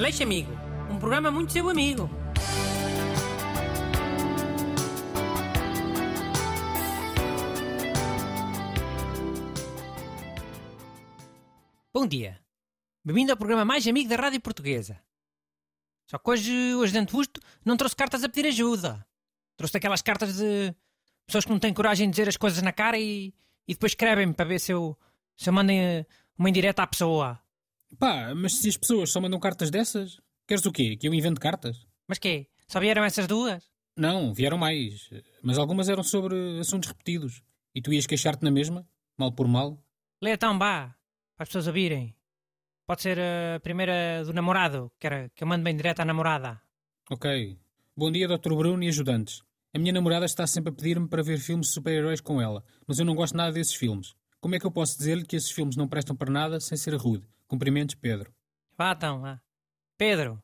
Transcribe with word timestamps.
Aleixo 0.00 0.22
Amigo, 0.22 0.50
um 0.90 0.98
programa 0.98 1.30
muito 1.30 1.52
seu 1.52 1.68
amigo. 1.68 2.08
Bom 11.92 12.06
dia. 12.06 12.40
Bem-vindo 13.04 13.30
ao 13.30 13.36
programa 13.36 13.62
mais 13.62 13.86
amigo 13.86 14.08
da 14.08 14.16
Rádio 14.16 14.40
Portuguesa. 14.40 14.98
Só 16.06 16.16
que 16.16 16.30
hoje 16.30 16.74
o 16.76 16.82
ajudante 16.82 17.12
Busto 17.12 17.38
não 17.62 17.76
trouxe 17.76 17.94
cartas 17.94 18.24
a 18.24 18.28
pedir 18.30 18.48
ajuda. 18.48 19.06
Trouxe 19.54 19.76
aquelas 19.76 20.00
cartas 20.00 20.38
de 20.38 20.74
pessoas 21.26 21.44
que 21.44 21.50
não 21.50 21.58
têm 21.58 21.74
coragem 21.74 22.08
de 22.08 22.12
dizer 22.12 22.26
as 22.26 22.38
coisas 22.38 22.62
na 22.62 22.72
cara 22.72 22.98
e, 22.98 23.34
e 23.68 23.74
depois 23.74 23.92
escrevem-me 23.92 24.32
para 24.32 24.46
ver 24.46 24.60
se 24.60 24.72
eu, 24.72 24.98
se 25.36 25.50
eu 25.50 25.52
mando 25.52 25.72
uma 26.38 26.48
indireta 26.48 26.82
à 26.82 26.86
pessoa. 26.86 27.38
Pá, 27.98 28.34
mas 28.34 28.54
se 28.54 28.68
as 28.68 28.76
pessoas 28.76 29.10
só 29.10 29.20
mandam 29.20 29.40
cartas 29.40 29.70
dessas, 29.70 30.20
queres 30.46 30.64
o 30.64 30.72
quê? 30.72 30.96
Que 30.96 31.08
eu 31.08 31.14
invente 31.14 31.40
cartas? 31.40 31.86
Mas 32.06 32.18
quê? 32.18 32.48
Só 32.68 32.80
vieram 32.80 33.04
essas 33.04 33.26
duas? 33.26 33.64
Não, 33.96 34.32
vieram 34.32 34.56
mais. 34.56 35.10
Mas 35.42 35.58
algumas 35.58 35.88
eram 35.88 36.02
sobre 36.02 36.58
assuntos 36.60 36.88
repetidos. 36.88 37.42
E 37.74 37.82
tu 37.82 37.92
ias 37.92 38.06
queixar-te 38.06 38.44
na 38.44 38.50
mesma? 38.50 38.86
Mal 39.18 39.32
por 39.32 39.46
mal? 39.46 39.82
Lê 40.22 40.32
então, 40.32 40.58
vá, 40.58 40.94
para 41.36 41.44
as 41.44 41.48
pessoas 41.48 41.66
ouvirem. 41.66 42.14
Pode 42.86 43.02
ser 43.02 43.18
a 43.20 43.60
primeira 43.60 44.24
do 44.24 44.32
namorado, 44.32 44.90
que, 44.98 45.06
era, 45.06 45.30
que 45.34 45.44
eu 45.44 45.48
mando 45.48 45.62
bem 45.62 45.76
direto 45.76 46.00
à 46.00 46.04
namorada. 46.04 46.60
Ok. 47.08 47.58
Bom 47.96 48.10
dia, 48.10 48.26
Dr. 48.26 48.54
Bruno 48.54 48.82
e 48.82 48.88
ajudantes. 48.88 49.42
A 49.72 49.78
minha 49.78 49.92
namorada 49.92 50.26
está 50.26 50.46
sempre 50.46 50.72
a 50.72 50.74
pedir-me 50.74 51.06
para 51.06 51.22
ver 51.22 51.38
filmes 51.38 51.68
de 51.68 51.74
super-heróis 51.74 52.20
com 52.20 52.42
ela, 52.42 52.64
mas 52.86 52.98
eu 52.98 53.04
não 53.04 53.14
gosto 53.14 53.36
nada 53.36 53.52
desses 53.52 53.74
filmes. 53.74 54.14
Como 54.40 54.54
é 54.54 54.58
que 54.58 54.66
eu 54.66 54.70
posso 54.70 54.98
dizer-lhe 54.98 55.24
que 55.24 55.36
esses 55.36 55.50
filmes 55.50 55.76
não 55.76 55.86
prestam 55.86 56.16
para 56.16 56.32
nada 56.32 56.58
sem 56.58 56.76
ser 56.76 56.94
rude? 56.94 57.24
Cumprimentos, 57.50 57.96
Pedro. 57.96 58.32
Vá 58.78 58.92
então, 58.92 59.22
vá. 59.22 59.42
Pedro, 59.98 60.40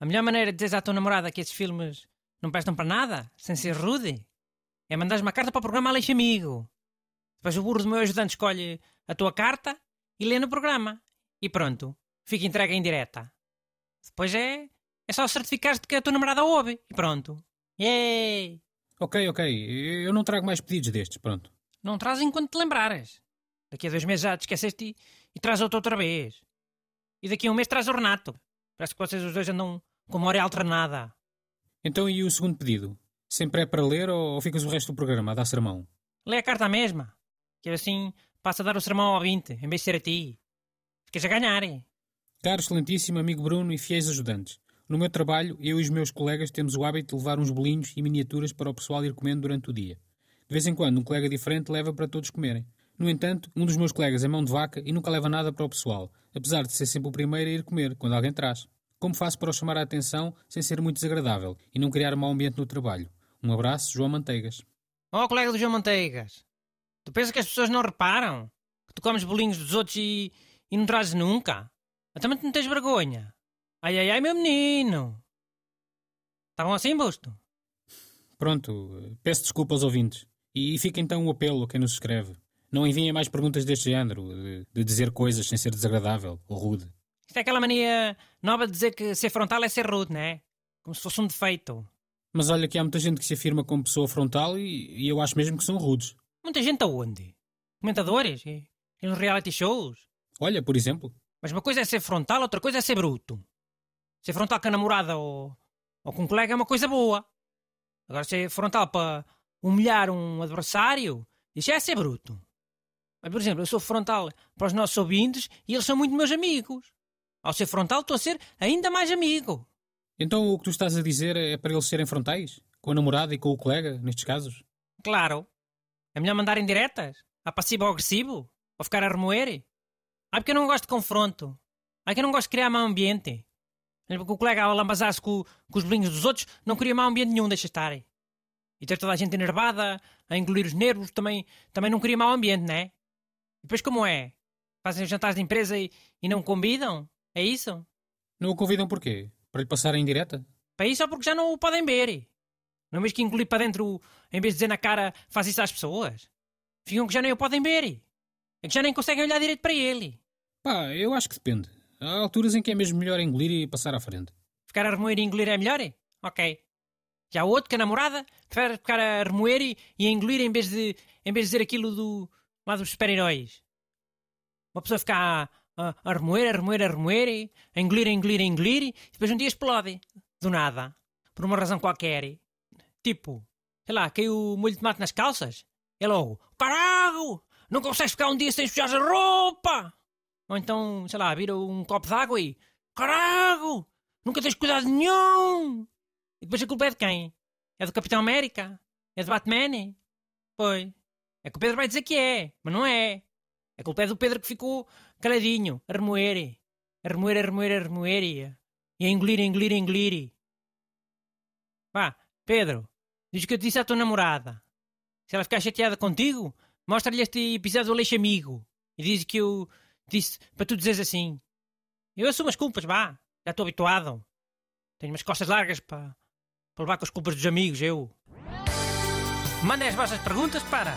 a 0.00 0.04
melhor 0.04 0.24
maneira 0.24 0.50
de 0.50 0.58
dizer 0.58 0.74
à 0.74 0.82
tua 0.82 0.92
namorada 0.92 1.30
que 1.30 1.40
esses 1.40 1.52
filmes 1.52 2.08
não 2.42 2.50
prestam 2.50 2.74
para 2.74 2.84
nada, 2.84 3.30
sem 3.36 3.54
ser 3.54 3.76
rude, 3.76 4.26
é 4.88 4.96
mandares 4.96 5.22
uma 5.22 5.30
carta 5.30 5.52
para 5.52 5.60
o 5.60 5.62
programa 5.62 5.90
Aleixo 5.90 6.10
Amigo. 6.10 6.68
Depois 7.38 7.56
o 7.56 7.62
burro 7.62 7.84
do 7.84 7.88
meu 7.88 8.00
ajudante 8.00 8.30
escolhe 8.30 8.80
a 9.06 9.14
tua 9.14 9.32
carta 9.32 9.80
e 10.18 10.24
lê 10.24 10.40
no 10.40 10.48
programa. 10.48 11.00
E 11.40 11.48
pronto, 11.48 11.96
fica 12.24 12.44
entregue 12.44 12.74
em 12.74 12.82
direta. 12.82 13.32
Depois 14.04 14.34
é, 14.34 14.68
é 15.06 15.12
só 15.12 15.28
certificar-te 15.28 15.86
que 15.86 15.94
a 15.94 16.02
tua 16.02 16.12
namorada 16.12 16.42
ouve. 16.42 16.80
E 16.90 16.92
pronto. 16.92 17.40
Yay! 17.80 18.60
Ok, 18.98 19.28
ok. 19.28 20.04
Eu 20.04 20.12
não 20.12 20.24
trago 20.24 20.44
mais 20.44 20.60
pedidos 20.60 20.90
destes, 20.90 21.18
pronto. 21.18 21.52
Não 21.84 21.96
traz 21.96 22.20
enquanto 22.20 22.50
te 22.50 22.58
lembrares. 22.58 23.22
Daqui 23.70 23.86
a 23.86 23.90
dois 23.90 24.04
meses 24.04 24.24
já 24.24 24.36
te 24.36 24.40
esqueceste 24.40 24.86
e, 24.86 24.96
e 25.36 25.38
traz 25.38 25.60
outro 25.60 25.78
outra 25.78 25.96
vez. 25.96 26.47
E 27.22 27.28
daqui 27.28 27.48
a 27.48 27.50
um 27.50 27.54
mês 27.54 27.68
traz 27.68 27.88
o 27.88 27.92
Renato. 27.92 28.34
Parece 28.76 28.94
que 28.94 28.98
vocês 28.98 29.22
os 29.22 29.32
dois 29.32 29.48
andam 29.48 29.82
com 30.08 30.18
uma 30.18 30.28
hora 30.28 30.42
alternada. 30.42 31.12
Então 31.84 32.08
e 32.08 32.22
o 32.22 32.30
segundo 32.30 32.56
pedido? 32.56 32.98
Sempre 33.28 33.62
é 33.62 33.66
para 33.66 33.84
ler 33.84 34.08
ou, 34.08 34.34
ou 34.34 34.40
ficas 34.40 34.64
o 34.64 34.68
resto 34.68 34.92
do 34.92 34.96
programa 34.96 35.32
a 35.32 35.34
dar 35.34 35.44
sermão? 35.44 35.86
Lê 36.26 36.38
a 36.38 36.42
carta 36.42 36.68
mesma. 36.68 37.12
Que 37.60 37.70
assim 37.70 38.12
passa 38.42 38.62
a 38.62 38.66
dar 38.66 38.76
o 38.76 38.80
sermão 38.80 39.14
ao 39.14 39.20
20, 39.20 39.54
em 39.54 39.68
vez 39.68 39.80
de 39.80 39.84
ser 39.84 39.96
a 39.96 40.00
ti. 40.00 40.38
Ficas 41.06 41.24
a 41.24 41.28
ganhar. 41.28 41.62
hein? 41.62 41.84
Caro, 42.42 42.60
excelentíssimo 42.60 43.18
amigo 43.18 43.42
Bruno 43.42 43.72
e 43.72 43.78
fiéis 43.78 44.08
ajudantes. 44.08 44.60
No 44.88 44.96
meu 44.96 45.10
trabalho, 45.10 45.58
eu 45.60 45.78
e 45.78 45.82
os 45.82 45.90
meus 45.90 46.10
colegas 46.10 46.50
temos 46.50 46.74
o 46.74 46.84
hábito 46.84 47.16
de 47.16 47.22
levar 47.22 47.38
uns 47.38 47.50
bolinhos 47.50 47.92
e 47.96 48.02
miniaturas 48.02 48.52
para 48.52 48.70
o 48.70 48.74
pessoal 48.74 49.04
ir 49.04 49.12
comendo 49.12 49.42
durante 49.42 49.68
o 49.68 49.72
dia. 49.72 49.98
De 50.48 50.52
vez 50.52 50.66
em 50.66 50.74
quando, 50.74 50.98
um 50.98 51.04
colega 51.04 51.28
diferente 51.28 51.70
leva 51.70 51.92
para 51.92 52.08
todos 52.08 52.30
comerem. 52.30 52.66
No 52.98 53.10
entanto, 53.10 53.50
um 53.54 53.66
dos 53.66 53.76
meus 53.76 53.92
colegas 53.92 54.24
é 54.24 54.28
mão 54.28 54.42
de 54.42 54.50
vaca 54.50 54.80
e 54.84 54.92
nunca 54.92 55.10
leva 55.10 55.28
nada 55.28 55.52
para 55.52 55.64
o 55.64 55.68
pessoal, 55.68 56.10
apesar 56.34 56.66
de 56.66 56.72
ser 56.72 56.86
sempre 56.86 57.08
o 57.08 57.12
primeiro 57.12 57.50
a 57.50 57.52
ir 57.52 57.62
comer, 57.62 57.94
quando 57.96 58.14
alguém 58.14 58.32
traz. 58.32 58.66
Como 58.98 59.14
faço 59.14 59.38
para 59.38 59.50
o 59.50 59.52
chamar 59.52 59.76
a 59.76 59.82
atenção 59.82 60.34
sem 60.48 60.62
ser 60.62 60.80
muito 60.80 60.96
desagradável 60.96 61.56
e 61.74 61.78
não 61.78 61.90
criar 61.90 62.16
mau 62.16 62.30
ambiente 62.30 62.58
no 62.58 62.66
trabalho? 62.66 63.08
Um 63.42 63.52
abraço, 63.52 63.92
João 63.92 64.08
Manteigas. 64.08 64.62
Oh, 65.12 65.28
colega 65.28 65.52
do 65.52 65.58
João 65.58 65.70
Manteigas. 65.72 66.44
Tu 67.04 67.12
pensas 67.12 67.30
que 67.30 67.38
as 67.38 67.46
pessoas 67.46 67.70
não 67.70 67.80
reparam? 67.80 68.50
Que 68.86 68.94
tu 68.94 69.00
comes 69.00 69.24
bolinhos 69.24 69.56
dos 69.56 69.74
outros 69.74 69.96
e, 69.96 70.32
e 70.70 70.76
não 70.76 70.84
trazes 70.84 71.14
nunca? 71.14 71.70
Também 72.20 72.38
não 72.42 72.50
tens 72.50 72.66
vergonha. 72.66 73.32
Ai, 73.80 73.96
ai, 73.98 74.10
ai, 74.10 74.20
meu 74.20 74.34
menino. 74.34 75.22
Estavam 76.50 76.74
assim, 76.74 76.96
Busto? 76.96 77.32
Pronto, 78.36 79.16
peço 79.22 79.42
desculpa 79.42 79.74
aos 79.74 79.84
ouvintes. 79.84 80.26
E 80.54 80.76
fica 80.78 81.00
então 81.00 81.24
o 81.24 81.30
apelo 81.30 81.62
a 81.62 81.68
quem 81.68 81.80
nos 81.80 81.92
escreve. 81.92 82.36
Não 82.70 82.86
enviem 82.86 83.12
mais 83.12 83.28
perguntas 83.28 83.64
deste 83.64 83.90
género, 83.90 84.28
de, 84.28 84.66
de 84.72 84.84
dizer 84.84 85.10
coisas 85.10 85.46
sem 85.46 85.56
ser 85.56 85.70
desagradável 85.70 86.40
ou 86.46 86.58
rude. 86.58 86.90
Isto 87.26 87.36
é 87.36 87.40
aquela 87.40 87.60
mania 87.60 88.16
nova 88.42 88.66
de 88.66 88.72
dizer 88.72 88.94
que 88.94 89.14
ser 89.14 89.30
frontal 89.30 89.62
é 89.64 89.68
ser 89.68 89.86
rude, 89.90 90.12
não 90.12 90.20
é? 90.20 90.40
Como 90.82 90.94
se 90.94 91.00
fosse 91.00 91.20
um 91.20 91.26
defeito. 91.26 91.86
Mas 92.32 92.50
olha 92.50 92.68
que 92.68 92.78
há 92.78 92.82
muita 92.82 92.98
gente 92.98 93.18
que 93.18 93.24
se 93.24 93.34
afirma 93.34 93.64
como 93.64 93.84
pessoa 93.84 94.06
frontal 94.06 94.58
e, 94.58 95.04
e 95.04 95.08
eu 95.08 95.20
acho 95.20 95.36
mesmo 95.36 95.56
que 95.56 95.64
são 95.64 95.76
rudes. 95.76 96.14
Muita 96.42 96.62
gente 96.62 96.82
aonde? 96.82 97.34
Comentadores? 97.80 98.44
E, 98.46 98.66
e 99.02 99.06
nos 99.06 99.18
reality 99.18 99.52
shows? 99.52 99.98
Olha, 100.40 100.62
por 100.62 100.76
exemplo. 100.76 101.14
Mas 101.40 101.52
uma 101.52 101.62
coisa 101.62 101.80
é 101.80 101.84
ser 101.84 102.00
frontal, 102.00 102.42
outra 102.42 102.60
coisa 102.60 102.78
é 102.78 102.80
ser 102.80 102.94
bruto. 102.94 103.42
Ser 104.22 104.32
frontal 104.32 104.60
com 104.60 104.68
a 104.68 104.70
namorada 104.70 105.16
ou, 105.16 105.56
ou 106.04 106.12
com 106.12 106.24
um 106.24 106.26
colega 106.26 106.52
é 106.52 106.56
uma 106.56 106.66
coisa 106.66 106.88
boa. 106.88 107.24
Agora, 108.08 108.24
ser 108.24 108.50
frontal 108.50 108.88
para 108.88 109.24
humilhar 109.62 110.10
um 110.10 110.42
adversário, 110.42 111.26
isso 111.54 111.70
é 111.70 111.78
ser 111.78 111.94
bruto. 111.94 112.40
Mas, 113.22 113.32
por 113.32 113.40
exemplo, 113.40 113.62
eu 113.62 113.66
sou 113.66 113.80
frontal 113.80 114.30
para 114.56 114.66
os 114.66 114.72
nossos 114.72 114.96
ouvintes 114.96 115.48
e 115.66 115.74
eles 115.74 115.84
são 115.84 115.96
muito 115.96 116.14
meus 116.14 116.30
amigos. 116.30 116.92
Ao 117.42 117.52
ser 117.52 117.66
frontal, 117.66 118.00
estou 118.00 118.14
a 118.14 118.18
ser 118.18 118.40
ainda 118.58 118.90
mais 118.90 119.10
amigo. 119.10 119.66
Então 120.18 120.52
o 120.52 120.58
que 120.58 120.64
tu 120.64 120.70
estás 120.70 120.96
a 120.96 121.02
dizer 121.02 121.36
é 121.36 121.56
para 121.56 121.72
eles 121.72 121.86
serem 121.86 122.06
frontais? 122.06 122.60
Com 122.80 122.92
a 122.92 122.94
namorada 122.94 123.34
e 123.34 123.38
com 123.38 123.50
o 123.50 123.56
colega, 123.56 123.98
nestes 123.98 124.24
casos? 124.24 124.64
Claro. 125.02 125.46
É 126.14 126.20
melhor 126.20 126.34
mandar 126.34 126.58
indiretas? 126.58 127.16
A 127.44 127.52
passivo 127.52 127.84
ou 127.84 127.90
agressivo? 127.90 128.50
Ou 128.78 128.84
ficar 128.84 129.02
a 129.02 129.08
remoer? 129.08 129.64
Ah, 130.32 130.38
porque 130.38 130.50
eu 130.50 130.54
não 130.56 130.66
gosto 130.66 130.84
de 130.84 130.88
confronto. 130.88 131.58
Ah, 132.04 132.14
que 132.14 132.20
eu 132.20 132.24
não 132.24 132.32
gosto 132.32 132.46
de 132.46 132.50
criar 132.50 132.70
mau 132.70 132.84
ambiente. 132.84 133.44
Porque 134.08 134.32
o 134.32 134.38
colega 134.38 134.64
ao 134.64 134.74
lambazar-se 134.74 135.20
com, 135.20 135.44
com 135.70 135.78
os 135.78 135.84
bolinhos 135.84 136.10
dos 136.10 136.24
outros 136.24 136.46
não 136.64 136.76
queria 136.76 136.94
mau 136.94 137.08
ambiente 137.08 137.30
nenhum, 137.30 137.48
deixa 137.48 137.66
estar. 137.66 137.92
E 137.92 138.86
ter 138.86 138.96
toda 138.96 139.12
a 139.12 139.16
gente 139.16 139.34
enervada, 139.34 140.00
a 140.28 140.36
engolir 140.36 140.66
os 140.66 140.72
nervos, 140.72 141.10
também, 141.10 141.44
também 141.72 141.90
não 141.90 142.00
queria 142.00 142.16
mau 142.16 142.32
ambiente, 142.32 142.62
não 142.62 142.74
é? 142.74 142.90
Depois 143.62 143.80
como 143.80 144.04
é? 144.04 144.32
Fazem 144.82 145.04
os 145.04 145.10
jantares 145.10 145.36
de 145.36 145.42
empresa 145.42 145.78
e, 145.78 145.90
e 146.22 146.28
não 146.28 146.42
convidam? 146.42 147.08
É 147.34 147.42
isso? 147.42 147.86
Não 148.40 148.50
o 148.50 148.56
convidam 148.56 148.86
porquê? 148.88 149.30
Para 149.50 149.62
lhe 149.62 149.66
passarem 149.68 150.02
em 150.02 150.04
direta? 150.04 150.44
Para 150.76 150.86
isso 150.86 151.02
ou 151.02 151.08
porque 151.08 151.24
já 151.24 151.34
não 151.34 151.52
o 151.52 151.58
podem 151.58 151.84
ver. 151.84 152.28
Não 152.90 153.00
mesmo 153.00 153.14
que 153.16 153.22
engolir 153.22 153.46
para 153.46 153.64
dentro, 153.64 154.00
em 154.32 154.40
vez 154.40 154.54
de 154.54 154.58
dizer 154.58 154.68
na 154.68 154.78
cara, 154.78 155.12
faz 155.28 155.46
isso 155.46 155.60
às 155.60 155.72
pessoas? 155.72 156.30
Ficam 156.86 157.06
que 157.06 157.12
já 157.12 157.20
nem 157.20 157.32
o 157.32 157.36
podem 157.36 157.62
ver. 157.62 158.00
É 158.62 158.68
que 158.68 158.74
já 158.74 158.82
nem 158.82 158.94
conseguem 158.94 159.24
olhar 159.24 159.38
direito 159.38 159.60
para 159.60 159.74
ele. 159.74 160.18
Pá, 160.62 160.94
eu 160.94 161.12
acho 161.12 161.28
que 161.28 161.34
depende. 161.34 161.68
Há 162.00 162.10
alturas 162.10 162.54
em 162.54 162.62
que 162.62 162.70
é 162.70 162.74
mesmo 162.74 162.98
melhor 162.98 163.20
engolir 163.20 163.50
e 163.50 163.66
passar 163.66 163.94
à 163.94 164.00
frente. 164.00 164.32
Ficar 164.66 164.86
a 164.86 164.90
remoer 164.90 165.18
e 165.18 165.22
engolir 165.22 165.48
é 165.48 165.58
melhor? 165.58 165.80
Ok. 166.22 166.58
Já 167.30 167.44
o 167.44 167.48
outro, 167.48 167.68
que 167.68 167.74
a 167.74 167.78
namorada, 167.78 168.24
prefere 168.48 168.74
ficar 168.74 168.98
a 168.98 169.22
remoer 169.22 169.60
e, 169.60 169.76
e 169.98 170.06
a 170.06 170.10
engolir 170.10 170.40
em 170.40 170.50
vez, 170.50 170.70
de, 170.70 170.96
em 171.24 171.32
vez 171.32 171.46
de 171.46 171.50
dizer 171.50 171.62
aquilo 171.62 171.94
do, 171.94 172.30
lá 172.68 172.76
dos 172.76 172.90
super-heróis. 172.90 173.62
Uma 174.74 174.82
pessoa 174.82 174.98
fica 174.98 175.16
a, 175.16 175.48
a, 175.76 175.94
a 176.04 176.12
remoer, 176.12 176.48
a 176.48 176.58
remoer, 176.58 176.82
a 176.82 176.88
remoer, 176.88 177.50
a 177.74 177.80
engolir, 177.80 178.06
a 178.06 178.10
engolir, 178.10 178.40
a 178.40 178.44
engolir, 178.44 178.82
e 178.82 178.94
depois 179.10 179.30
um 179.30 179.36
dia 179.36 179.48
explode. 179.48 179.98
Do 180.40 180.50
nada. 180.50 180.94
Por 181.34 181.46
uma 181.46 181.56
razão 181.56 181.80
qualquer. 181.80 182.38
Tipo, 183.02 183.42
sei 183.86 183.94
lá, 183.94 184.10
caiu 184.10 184.54
molho 184.58 184.74
de 184.74 184.80
tomate 184.80 185.00
nas 185.00 185.12
calças. 185.12 185.64
É 185.98 186.06
logo, 186.06 186.38
caralho! 186.58 187.42
Não 187.70 187.80
consegues 187.80 188.12
ficar 188.12 188.28
um 188.28 188.36
dia 188.36 188.52
sem 188.52 188.68
sujar 188.68 188.94
a 188.94 188.98
roupa! 188.98 189.92
Ou 190.48 190.56
então, 190.56 191.08
sei 191.08 191.18
lá, 191.18 191.34
vira 191.34 191.56
um 191.56 191.84
copo 191.84 192.06
de 192.06 192.14
água 192.14 192.40
e. 192.40 192.56
Caralho! 192.94 193.86
Nunca 194.24 194.42
tens 194.42 194.54
cuidado 194.54 194.86
nenhum! 194.88 195.86
E 196.40 196.46
depois 196.46 196.62
a 196.62 196.66
culpa 196.66 196.86
é 196.86 196.90
de 196.90 196.96
quem? 196.96 197.34
É 197.78 197.86
do 197.86 197.92
Capitão 197.92 198.20
América? 198.20 198.78
É 199.16 199.24
do 199.24 199.30
Batman? 199.30 199.94
Pois. 200.56 200.97
É 201.44 201.50
que 201.50 201.56
o 201.56 201.60
Pedro 201.60 201.76
vai 201.76 201.88
dizer 201.88 202.02
que 202.02 202.16
é, 202.16 202.52
mas 202.62 202.74
não 202.74 202.84
é. 202.84 203.22
A 203.78 203.82
culpa 203.82 204.02
é 204.02 204.06
do 204.06 204.16
Pedro 204.16 204.40
que 204.40 204.46
ficou 204.46 204.88
caladinho, 205.20 205.80
a 205.88 205.92
remoer. 205.92 206.58
A 207.04 207.08
remoer, 207.08 207.38
a 207.38 207.42
remoer, 207.42 207.72
a 207.72 207.82
remoer. 207.82 208.56
E 209.00 209.06
a 209.06 209.08
engolir, 209.08 209.38
a 209.38 209.44
engolir, 209.44 209.72
a 209.72 209.76
engolir. 209.76 210.32
Vá, 211.92 212.16
Pedro, 212.44 212.88
diz 213.32 213.44
o 213.44 213.46
que 213.46 213.54
eu 213.54 213.58
te 213.58 213.62
disse 213.62 213.78
à 213.78 213.84
tua 213.84 213.96
namorada. 213.96 214.60
Se 215.26 215.36
ela 215.36 215.44
ficar 215.44 215.60
chateada 215.60 215.96
contigo, 215.96 216.54
mostra-lhe 216.86 217.22
este 217.22 217.54
episódio 217.54 217.88
do 217.88 217.94
Leixo 217.94 218.16
Amigo. 218.16 218.66
E 218.96 219.02
diz 219.02 219.24
que 219.24 219.36
eu 219.36 219.68
disse 220.08 220.38
para 220.56 220.66
tu 220.66 220.76
dizeres 220.76 220.98
assim. 220.98 221.40
Eu 222.16 222.28
assumo 222.28 222.48
as 222.48 222.56
culpas, 222.56 222.84
vá. 222.84 223.18
Já 223.46 223.52
estou 223.52 223.62
habituado. 223.62 224.24
Tenho 224.98 225.12
umas 225.12 225.22
costas 225.22 225.46
largas 225.46 225.78
para, 225.78 226.16
para 226.74 226.82
levar 226.82 226.98
com 226.98 227.04
as 227.04 227.10
culpas 227.10 227.36
dos 227.36 227.46
amigos, 227.46 227.80
eu. 227.80 228.10
Mandem 229.64 229.88
as 229.88 229.94
vossas 229.94 230.20
perguntas 230.20 230.62
para 230.64 230.96